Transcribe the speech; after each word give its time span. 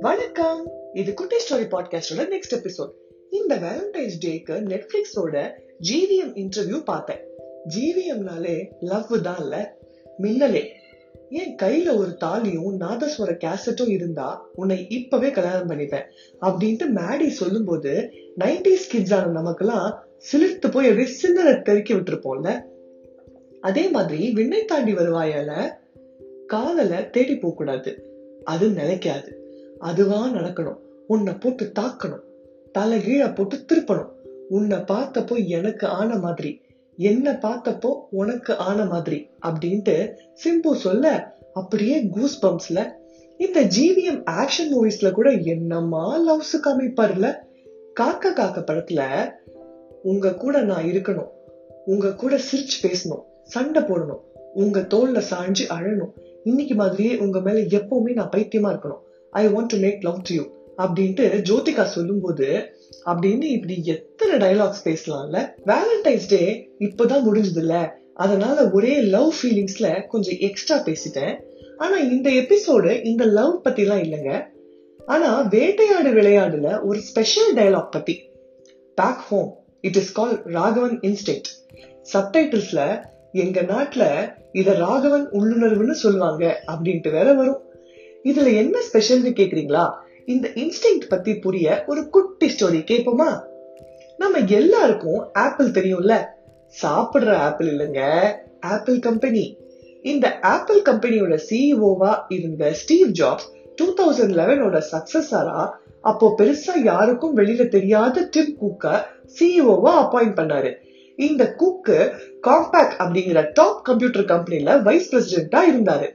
வணக்கம். 0.00 0.70
இது 0.92 1.14
குட்டி 1.14 1.36
ஸ்டோரி 1.36 1.62
பாட்காஸ்டோட 1.62 2.28
நெக்ஸ்ட் 2.30 2.54
எபிசோட் 2.54 2.90
இந்த 3.30 3.56
வேலண்டைன்ஸ் 3.56 4.12
டேக்கு 4.24 4.62
நெட்ஃபிளிக்ஸோட 4.62 5.50
ஜிவிஎம் 5.90 6.34
இன்டர்வியூ 6.34 6.84
பார்த்தேன். 6.84 7.20
ஜிவிஎம்னாலே 7.76 8.68
லவ் 8.80 9.22
தான் 9.22 9.38
இல்ல 9.38 9.78
மின்னலே. 10.18 10.68
என் 11.30 11.56
கையில 11.62 11.96
ஒரு 11.96 12.16
தாலியும் 12.20 12.80
நாதஸ்வர 12.80 13.38
கேசட்டும் 13.44 13.88
இருந்தா 13.88 14.48
உன்னை 14.54 14.86
இப்பவே 14.88 15.30
கல்யாணம் 15.30 15.70
பண்ணிப்பேன் 15.70 16.04
அப்படின்ட்டு 16.40 16.86
மேடி 16.94 17.28
சொல்லும்போது 17.28 18.10
நைன்டிஸ் 18.38 18.88
கிட்ஸ் 18.88 19.14
ஆன 19.14 19.26
நமக்கெல்லாம் 19.26 20.04
சிலிர்த்து 20.32 20.70
போய் 20.70 20.88
அப்படியே 20.88 21.06
சிந்தனை 21.06 21.52
தெருக்கி 21.52 21.94
விட்டுருப்போம்ல. 21.94 22.60
அதே 23.60 23.88
மாதிரி 23.88 24.32
விண்ணை 24.32 24.64
தாண்டி 24.64 24.92
வருவாயால 24.92 25.82
காதலை 26.54 27.10
தேடி 27.10 27.36
போகக்கூடாது. 27.36 27.92
அது 28.44 28.68
நிலைக்காது. 28.68 29.30
அதுவா 29.78 30.26
நடக்கணும். 30.26 30.78
உன்னை 31.06 31.32
போட்டு 31.32 31.72
தாக்கணும். 31.80 32.24
தலை 32.72 32.98
கீழ 32.98 33.34
போட்டு 33.34 33.56
திருப்பணும். 33.56 34.12
உன்னை 34.48 34.78
பார்த்தப்போ 34.78 35.46
எனக்கு 35.46 35.86
ஆன 35.86 36.18
மாதிரி. 36.18 36.60
என்ன 36.96 37.32
பார்த்தப்போ 37.42 37.92
உனக்கு 38.10 38.56
ஆன 38.56 38.84
மாதிரி 38.84 39.28
அப்படின்ட்டு 39.42 39.96
சிம்பு 40.44 40.74
சொல்ல 40.74 41.34
அப்படியே 41.52 42.06
கூஸ் 42.06 42.46
பம்ப்ஸ்ல 42.46 42.90
இந்த 43.38 43.60
ஜிவிஎம் 43.64 44.22
ஆக்ஷன் 44.30 44.70
மூவிஸ்ல 44.70 45.10
கூட 45.10 45.30
என்னமா 45.30 46.04
லவ்ஸ் 46.28 46.56
காமிப்பாருல 46.64 47.34
காக்க 47.94 48.32
காக்க 48.32 48.60
படத்துல 48.60 49.30
உங்க 50.02 50.34
கூட 50.34 50.60
நான் 50.60 50.84
இருக்கணும். 50.84 51.30
உங்க 51.84 52.14
கூட 52.14 52.34
சிரிச்சு 52.36 52.78
பேசணும். 52.82 53.24
சண்டை 53.42 53.82
போடணும். 53.82 54.22
உங்க 54.54 54.80
தோல்ல 54.80 55.22
சாஞ்சு 55.30 55.64
அழணும். 55.68 56.12
இன்னைக்கு 56.44 56.74
மாதிரியே 56.74 57.16
உங்க 57.16 57.40
மேல 57.40 57.58
எப்பவுமே 57.58 58.12
நான் 58.12 58.30
பைத்தியமா 58.36 58.70
இருக்கணும். 58.74 59.02
I 59.30 59.46
want 59.46 59.66
to 59.66 59.76
make 59.76 60.02
love 60.02 60.22
to 60.22 60.34
you 60.34 60.42
அப்படின்ட்டு 60.78 61.42
ஜோதிகா 61.50 61.84
சொல்லும்போது 61.84 62.68
அப்படின்னு 63.06 63.42
இப்படி 63.42 63.84
எத்தனை 63.84 64.36
டைலாக்ஸ் 64.36 64.84
பேசலாம்ல? 64.84 65.48
வேலண்டைன்ஸ் 65.66 66.28
டே 66.28 66.70
இப்பதான் 66.78 67.22
முடிஞ்சது 67.26 67.56
இல்ல 67.56 67.98
அதனால 68.14 68.70
ஒரே 68.70 69.00
லவ் 69.00 69.34
ஃபீலிங்ஸ்ல 69.42 70.06
கொஞ்சம் 70.06 70.38
எக்ஸ்ட்ரா 70.38 70.76
பேசிட்டேன். 70.76 71.42
ஆனா 71.76 71.96
இந்த 71.96 72.30
எபிசோடு 72.30 73.04
இந்த 73.04 73.24
லவ் 73.24 73.62
பத்தி 73.62 73.82
எல்லாம் 73.82 73.98
இல்லைங்க. 73.98 74.42
ஆனா 75.06 75.42
வேட்டையாடு 75.42 76.12
விளையாடுல 76.18 76.82
ஒரு 76.82 77.00
ஸ்பெஷல் 77.00 77.54
டைலாக் 77.54 77.90
பத்தி. 77.90 78.22
Back 78.94 79.24
home 79.28 79.64
it 79.80 79.96
is 79.96 80.12
call 80.12 80.42
Raghavan 80.42 81.00
instinct 81.00 81.48
சப்டைட்டில்ஸ்ல 82.12 83.04
எங்க 83.34 83.62
நாட்டுல 83.62 84.04
இத 84.52 84.72
ராகவன் 84.74 85.30
உள்ளுணர்வுன்னு 85.30 85.90
சொல்லுவாங்க 85.90 86.62
அப்படின்ட்டு 86.66 87.10
வேற 87.10 87.32
வரும். 87.32 87.62
இதுல 88.24 88.54
என்ன 88.54 88.78
ஸ்பெஷல்னு 88.92 89.32
கேக்குறீங்களா? 89.38 89.90
இந்த 90.24 90.48
இன்ஸ்டிங் 90.48 91.08
பத்தி 91.08 91.38
புரிய 91.38 91.84
ஒரு 91.86 92.08
குட்டி 92.08 92.46
ஸ்டோரி 92.46 92.80
கேட்போமா 92.90 93.40
நம்ம 94.16 94.38
எல்லாருக்கும் 94.46 95.32
ஆப்பிள் 95.32 95.70
தெரியும்ல? 95.70 96.24
சாப்பிடுற 96.82 97.32
ஆப்பிள் 97.32 97.66
இல்லைங்க. 97.66 98.30
ஆப்பிள் 98.60 98.98
கம்பெனி 98.98 99.58
இந்த 100.02 100.38
ஆப்பிள் 100.38 100.82
கம்பெனியோட 100.82 101.38
சிஇஓவா 101.50 102.18
இருந்த 102.28 102.72
ஸ்டீவ் 102.72 103.10
ஜாப்ஸ் 103.10 103.50
டூ 103.76 103.94
தௌசண்ட் 103.94 104.34
லெவனோட 104.40 104.82
சக்சஸரா 104.92 105.68
அப்போ 106.00 106.34
பெருசா 106.38 106.74
யாருக்கும் 106.84 107.36
வெளியில 107.36 107.68
தெரியாத 107.68 108.28
டிம் 108.30 108.56
குக்க 108.60 109.04
சிஇஓவா 109.40 109.92
அப்பாயிண்ட் 110.04 110.38
பண்ணாரு. 110.40 110.72
இந்த 111.16 111.54
குக்கு 111.54 112.10
காம்பேக்ட் 112.42 112.94
அப்படிங்கிற 112.98 113.50
டாப் 113.54 113.84
கம்ப்யூட்டர் 113.84 114.24
கம்பெனில 114.24 114.76
வைஸ் 114.76 115.14
பிரசிடென்டா 115.14 115.60
இருந்தாரு. 115.72 116.08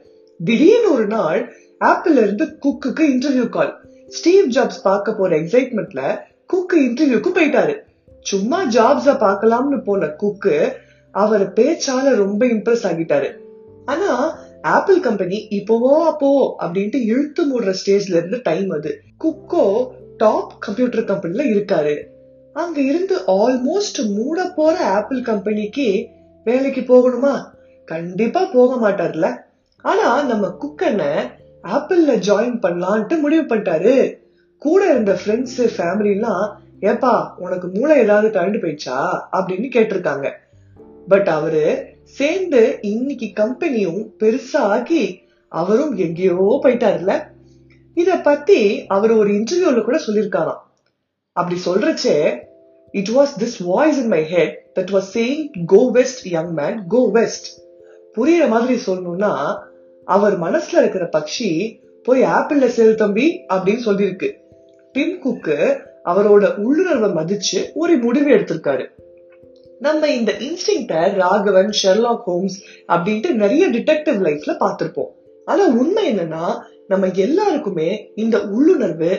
திடீர்னு 0.44 0.92
ஒரு 0.92 1.06
நாள் 1.06 1.56
ஆப்பிள் 1.78 2.16
இருந்து 2.16 2.44
குக்குக்கு 2.44 3.00
இன்டர்வியூ 3.00 3.48
கால் 3.48 3.80
ஸ்டீவ் 4.06 4.50
ஜாப்ஸ் 4.50 4.82
பார்க்க 4.82 5.14
போற 5.14 5.36
எக்ஸைட்மெண்ட்ல 5.36 6.18
குக்கு 6.46 6.76
இன்டர்வியூக்கு 6.76 7.30
போயிட்டாரு. 7.34 7.76
சும்மா 8.20 8.68
ஜாப்ஸ 8.68 9.10
பார்க்கலாம்னு 9.10 9.84
போன 9.84 10.06
குக்கு 10.06 10.72
அவர் 11.10 11.52
பேச்சால 11.52 12.14
ரொம்ப 12.14 12.46
இம்ப்ரெஸ் 12.46 12.82
ஆகிட்டாரு. 12.82 13.36
ஆனா 13.84 14.38
ஆப்பிள் 14.62 15.00
கம்பெனி 15.00 15.46
இப்போவோ 15.50 15.98
அப்போ 16.06 16.56
அப்படின்ட்டு 16.60 17.04
இழுத்து 17.04 17.44
மூடுற 17.44 17.74
ஸ்டேஜ்ல 17.84 18.16
இருந்து 18.16 18.40
டைம் 18.42 18.70
அது. 18.70 19.00
குக்கோ 19.24 19.86
டாப் 20.16 20.56
கம்ப்யூட்டர் 20.60 21.04
கம்பெனில 21.04 21.44
இருக்காரு. 21.44 22.02
அங்க 22.52 22.80
இருந்து 22.80 23.18
ஆல்மோஸ்ட் 23.26 24.06
மூட 24.08 24.52
போற 24.56 24.86
ஆப்பிள் 24.86 25.22
கம்பெனிக்கு 25.22 26.06
வேலைக்கு 26.44 26.80
போகணுமா? 26.80 27.44
கண்டிப்பா 27.84 28.44
போக 28.44 28.88
மாட்டார்ல. 28.88 29.36
ஆனா 29.82 30.22
நம்ம 30.22 30.56
குக்கனை 30.60 31.30
ஆப்பிள்ல 31.62 32.22
ஜாயின் 32.28 32.58
பண்ணலான்ட்டு 32.62 33.18
முடிவு 33.18 33.42
பண்ணிட்டாரு. 33.42 34.14
கூட 34.58 34.90
இருந்த 34.90 35.18
ஃப்ரெண்ட்ஸ் 35.24 35.68
ஃபேமிலிலாம் 35.76 36.52
ஏப்பா 36.80 37.34
உனக்கு 37.38 37.68
மூளை 37.68 37.96
ஏதாவது 37.96 38.40
கரண்டு 38.40 38.60
போயிடுச்சா? 38.60 39.20
அப்படின்னு 39.32 39.70
கேட்டிருக்காங்க. 39.74 40.30
பட் 41.08 41.28
அவரு 41.28 41.84
சேர்ந்து 42.02 42.78
இன்னைக்கு 42.80 43.32
கம்பெனியும் 43.34 44.06
பெருசா 44.18 44.56
ஆக்கி 44.56 45.20
அவரும் 45.48 45.96
எங்கேயோ 45.96 46.60
போயிட்டாருல 46.62 47.22
இத 47.94 48.16
பத்தி 48.16 48.86
அவர் 48.86 49.10
ஒரு 49.10 49.32
இன்டர்வியூல 49.32 49.82
கூட 49.82 50.00
சொல்லியிருக்காராம். 50.06 50.68
அப்படி 51.32 51.60
சொல்றச்சே 51.66 52.38
it 52.90 53.08
was 53.08 53.34
this 53.38 53.56
voice 53.64 53.98
in 53.98 54.06
my 54.06 54.24
head 54.24 54.54
that 54.74 54.92
was 54.92 55.10
saying 55.14 55.64
go 55.66 55.90
west 55.90 56.26
young 56.26 56.52
man 56.52 56.86
go 56.88 57.10
west 57.10 57.46
புரியுற 58.14 58.48
மாதிரி 58.48 58.80
சொல்லணும்னா 58.86 59.58
அவர் 60.04 60.40
மனசுல 60.40 60.78
இருக்கிற 60.78 61.08
பக்ஷி 61.12 61.78
போய் 62.02 62.22
ஆப்பிள்ல 62.22 62.66
சேரு 62.66 62.94
தம்பி 62.94 63.44
அப்படின்னு 63.48 63.84
சொல்லியிருக்கு. 63.86 64.28
டிம் 64.92 65.20
குக்கு 65.24 65.58
அவரோட 66.04 66.56
உள்ளுணர்வை 66.56 67.10
மதிச்சு 67.10 67.58
ஒரு 67.74 67.96
முடிவு 67.96 68.30
எடுத்திருக்காரு. 68.30 68.86
நம்ம 69.78 70.08
இந்த 70.08 70.32
இன்ஸ்டிங்ட 70.32 71.14
ராகவன் 71.14 71.72
ஷெர்லாக் 71.82 72.22
ஹோம்ஸ் 72.22 72.64
அப்படின்ட்டு 72.88 73.30
நிறைய 73.32 73.70
டிடெக்டிவ் 73.70 74.20
லைஃப்ல 74.26 74.56
பார்த்திருப்போம். 74.60 75.12
ஆனா 75.44 75.64
உண்மை 75.80 76.04
என்னன்னா 76.12 76.44
நம்ம 76.88 77.08
எல்லாருக்குமே 77.24 77.88
இந்த 78.14 78.36
உள்ளுணர்வு 78.54 79.10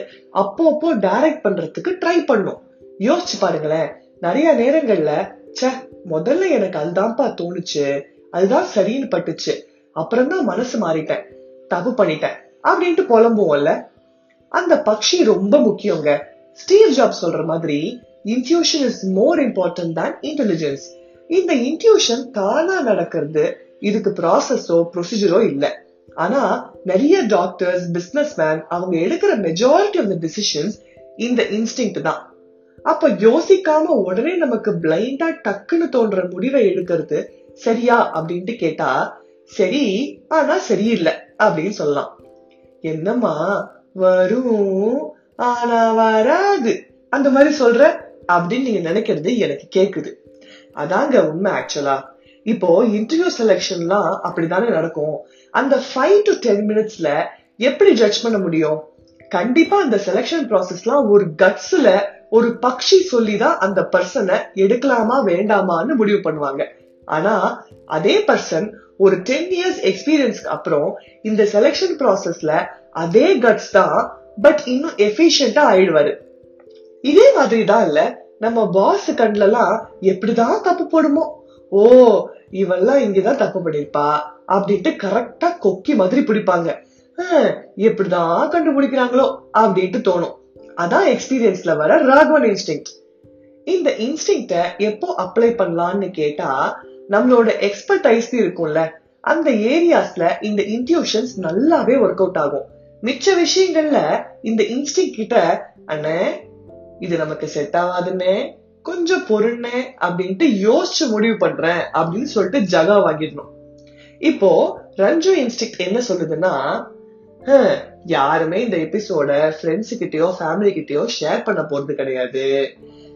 அப்பப்போ 0.42 0.90
டைரக்ட் 1.06 1.44
பண்றதுக்கு 1.46 1.92
ட்ரை 2.02 2.18
பண்ணும். 2.26 2.60
யோசிச்சு 3.00 3.38
பாருங்களேன் 3.40 3.90
நிறைய 4.26 4.48
நேரங்கள்ல 4.54 5.12
ச 5.60 5.70
முதல்ல 6.12 6.50
எனக்கு 6.58 6.78
அதுதான்ப்பா 6.82 7.26
தோணுச்சு 7.40 7.86
அதுதான் 8.30 8.68
சரின்னு 8.76 9.08
பட்டுச்சு. 9.14 9.54
அப்புறம் 9.96 10.28
தான் 10.28 10.46
மனசு 10.50 10.76
மாறிட்டேன் 10.80 11.24
தப்பு 11.68 11.92
பண்ணிட்டேன் 11.92 12.38
அப்படின்ட்டு 12.70 13.04
புலம்புவோம்ல. 13.12 13.72
அந்த 14.52 14.74
பக்ஷி 14.90 15.18
ரொம்ப 15.24 15.56
முக்கியங்க. 15.58 16.10
ஸ்டீவ் 16.62 16.96
ஜாப் 16.98 17.22
சொல்ற 17.22 17.42
மாதிரி 17.52 17.78
intuition 18.26 18.86
is 18.90 19.04
more 19.18 19.40
important 19.40 19.94
than 19.94 20.14
intelligence 20.22 20.86
இந்த 21.30 21.52
இன்ட்யூஷன் 21.68 22.24
தானா 22.32 22.78
நடக்கிறது 22.82 23.46
இதுக்கு 23.80 24.12
ப்ராசஸோ 24.20 24.78
ப்ரொசீஜரோ 24.94 25.40
இல்லை. 25.52 25.72
ஆனா 26.16 26.74
நிறைய 26.84 27.22
டாக்டர்ஸ் 27.22 27.92
பிசினஸ் 27.92 28.40
மேன் 28.40 28.66
அவங்க 28.68 28.96
எடுக்கிற 28.98 29.32
மெஜாரிட்டி 29.48 30.00
ஆஃப் 30.02 30.12
த 30.12 30.18
டிசிஷன்ஸ் 30.26 30.76
இந்த 31.18 31.44
இன்ஸ்டிங் 31.44 32.02
தான். 32.02 32.36
அப்ப 32.84 33.10
யோசிக்காம 33.10 33.80
உடனே 33.80 34.36
நமக்கு 34.36 34.72
பிளைண்டா 34.72 35.28
டக்குன்னு 35.48 35.90
தோன்ற 35.90 36.28
முடிவை 36.30 36.68
எடுக்கிறது 36.68 37.26
சரியா 37.54 37.98
அப்படின்ட்டு 38.18 38.56
கேட்டா 38.56 39.20
சரி 39.46 39.84
ஆனா 40.28 40.58
சரியில்லை 40.58 41.14
அப்படின்னு 41.44 41.70
சொல்லலாம். 41.70 42.20
என்னம்மா 42.82 43.36
வரும் 43.94 45.16
ஆனா 45.36 45.94
வராது. 45.94 46.74
அந்த 47.10 47.30
மாதிரி 47.30 47.52
சொல்ற 47.64 48.00
அப்படின்னு 48.34 48.62
நீங்க 48.62 48.92
நினைக்கிறது 48.92 49.38
எனக்கு 49.38 49.82
கேக்குது. 49.82 50.12
அதாங்க 50.76 51.30
உண்மை 51.30 51.52
ஆக்சுவலா 51.52 52.04
இப்போ 52.44 52.84
இன்டர்வியூ 52.84 53.30
செலெக்ஷன்லாம் 53.40 54.20
அப்படித்தானே 54.22 54.70
நடக்கும். 54.70 55.26
அந்த 55.54 55.76
ஃபைவ் 55.88 56.18
டு 56.28 56.34
டென் 56.46 56.64
மினிட்ஸ்ல 56.70 57.10
எப்படி 57.70 57.92
ஜட்ஜ் 57.94 58.24
பண்ண 58.24 58.38
முடியும்? 58.38 58.80
கண்டிப்பா 59.30 59.76
அந்த 59.82 59.98
செலெக்ஷன் 60.06 60.46
ப்ராசஸ்லாம் 60.50 61.04
ஒரு 61.14 61.26
கட்ஸ்ல 61.42 61.90
ஒரு 62.30 62.50
பக்ஷி 62.62 62.98
சொல்லி 63.14 63.36
தான் 63.38 63.58
அந்த 63.58 63.80
பர்சனை 63.96 64.38
எடுக்கலாமா 64.64 65.18
வேண்டாமான்னு 65.30 65.96
முடிவு 65.96 66.20
பண்ணுவாங்க. 66.28 66.64
ஆனா 67.06 67.34
அதே 67.86 68.16
பர்சன் 68.28 68.68
ஒரு 68.98 69.16
டென் 69.30 69.52
இயர்ஸ் 69.58 69.80
எக்ஸ்பீரியன்ஸ்க்கு 69.90 70.52
அப்புறம் 70.56 70.90
இந்த 71.22 71.44
செலெக்ஷன் 71.54 71.96
ப்ராசஸ்ல 72.02 72.52
அதே 73.04 73.28
கட்ஸ் 73.38 73.72
தான் 73.72 73.98
பட் 74.42 74.62
இன்னும் 74.66 74.98
எஃபிஷியண்டா 75.08 75.64
ஆயிடுவாரு. 75.74 76.14
இதே 77.04 77.28
மாதிரி 77.36 77.64
தான் 77.64 77.86
இல்ல 77.88 78.02
நம்ம 78.40 78.60
பாஸ் 78.70 79.08
கண்லலாம் 79.12 79.76
எப்படிதான் 80.12 80.62
தப்பு 80.68 80.84
போடுமோ? 80.94 81.24
ஓ 81.72 81.82
இவெல்லாம் 82.62 83.02
இங்கதான் 83.06 83.42
தப்பு 83.44 83.60
பண்ணிருப்பா 83.60 84.08
அப்படின்ட்டு 84.52 84.92
கரெக்டா 85.04 85.50
கொக்கி 85.62 85.96
மாதிரி 85.96 86.22
பிடிப்பாங்க. 86.22 86.70
ஹம், 87.16 87.52
எப்படிதான் 87.78 88.44
கண்டுபிடிக்கிறாங்களோ 88.54 89.26
அப்படின்ட்டு 89.58 90.02
தோணும். 90.08 90.36
அதான் 90.78 91.08
எக்ஸ்பீரியன்ஸ்ல 91.14 91.78
வர 91.78 91.98
ராகவன் 91.98 92.44
இன்ஸ்டிங் 92.44 92.90
இந்த 93.66 93.90
இன்ஸ்டிங்ட 93.98 94.54
எப்போ 94.78 95.16
அப்ளை 95.18 95.44
பண்ணலாம்னு 95.44 96.12
கேட்டா 96.12 96.50
நம்மளோட 97.10 97.50
எக்ஸ்பர்டைஸ் 97.60 98.30
இருக்கும்ல 98.32 98.90
அந்த 99.22 99.52
ஏரியாஸ்ல 99.52 100.30
இந்த 100.42 100.62
இன்ட்யூஷன்ஸ் 100.64 101.34
நல்லாவே 101.42 101.96
ஒர்க் 102.04 102.22
அவுட் 102.24 102.38
ஆகும். 102.38 102.68
மிச்ச 103.02 103.28
விஷயங்கள்ல 103.44 104.00
இந்த 104.42 104.64
இன்ஸ்டிங் 104.64 105.16
கிட்ட 105.16 105.36
அண்ணே 105.88 106.20
இது 107.00 107.18
நமக்கு 107.18 107.48
செட் 107.48 107.74
ஆகாதுன்னு 107.74 108.34
கொஞ்சம் 108.84 109.26
பொருண்ணே 109.28 109.80
அப்படின்ட்டு 110.02 110.48
யோசிச்சு 110.68 111.10
முடிவு 111.10 111.38
பண்றேன் 111.38 111.82
அப்படின்னு 111.94 112.30
சொல்லிட்டு 112.36 112.78
ஜகா 112.78 112.98
வாங்கிடணும். 113.08 113.52
இப்போ 114.22 114.50
ரஞ்சு 114.98 115.32
இன்ஸ்டிக் 115.44 115.78
என்ன 115.78 116.00
சொல்லுதுன்னா 116.08 116.54
யாருமே 118.06 118.58
இந்த 118.64 118.78
எபிசோட 118.78 119.30
ஃப்ரெண்ட்ஸ் 119.60 119.94
கிட்டயோ 120.00 120.28
ஃபேமிலி 120.40 120.72
கிட்டயோ 120.76 121.04
ஷேர் 121.20 121.44
பண்ண 121.44 121.62
போறது 121.62 121.94
கிடையாது. 121.94 122.74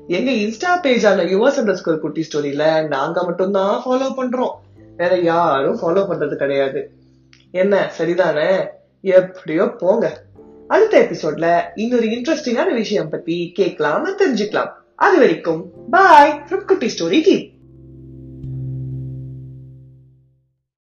எங்க 0.07 0.31
இன்ஸ்டா 0.31 0.71
பேஜான 0.85 1.25
யுவர்ஸ் 1.33 1.59
அண்டர் 1.61 1.79
ஸ்கோர் 1.81 1.99
குட்டி 1.99 2.27
ஸ்டோரியில 2.27 2.87
நாங்க 2.87 3.23
மட்டும்தான் 3.23 3.75
ஃபாலோ 3.83 4.09
பண்றோம். 4.17 4.55
வேற 4.97 5.17
யாரும் 5.17 5.79
ஃபாலோ 5.81 6.01
பண்றது 6.09 6.35
கிடையாது. 6.35 6.91
என்ன 7.51 7.91
சரிதானே? 7.97 8.49
எப்படியோ 9.01 9.65
போங்க. 9.81 10.05
அடுத்த 10.67 10.95
எபிசோட்ல 11.01 11.47
இன்னொரு 11.75 12.07
இன்ட்ரெஸ்டிங்கான 12.07 12.73
விஷயம் 12.73 13.09
பத்தி 13.09 13.51
கேட்கலாம் 13.53 14.07
தெரிஞ்சுக்கலாம். 14.21 14.71
அது 14.95 15.17
வரைக்கும் 15.17 15.61
பாய் 15.89 16.41
ஃப்ரம் 16.47 16.65
குட்டி 16.65 16.87
ஸ்டோரி 16.87 17.21
டீம் 17.23 17.45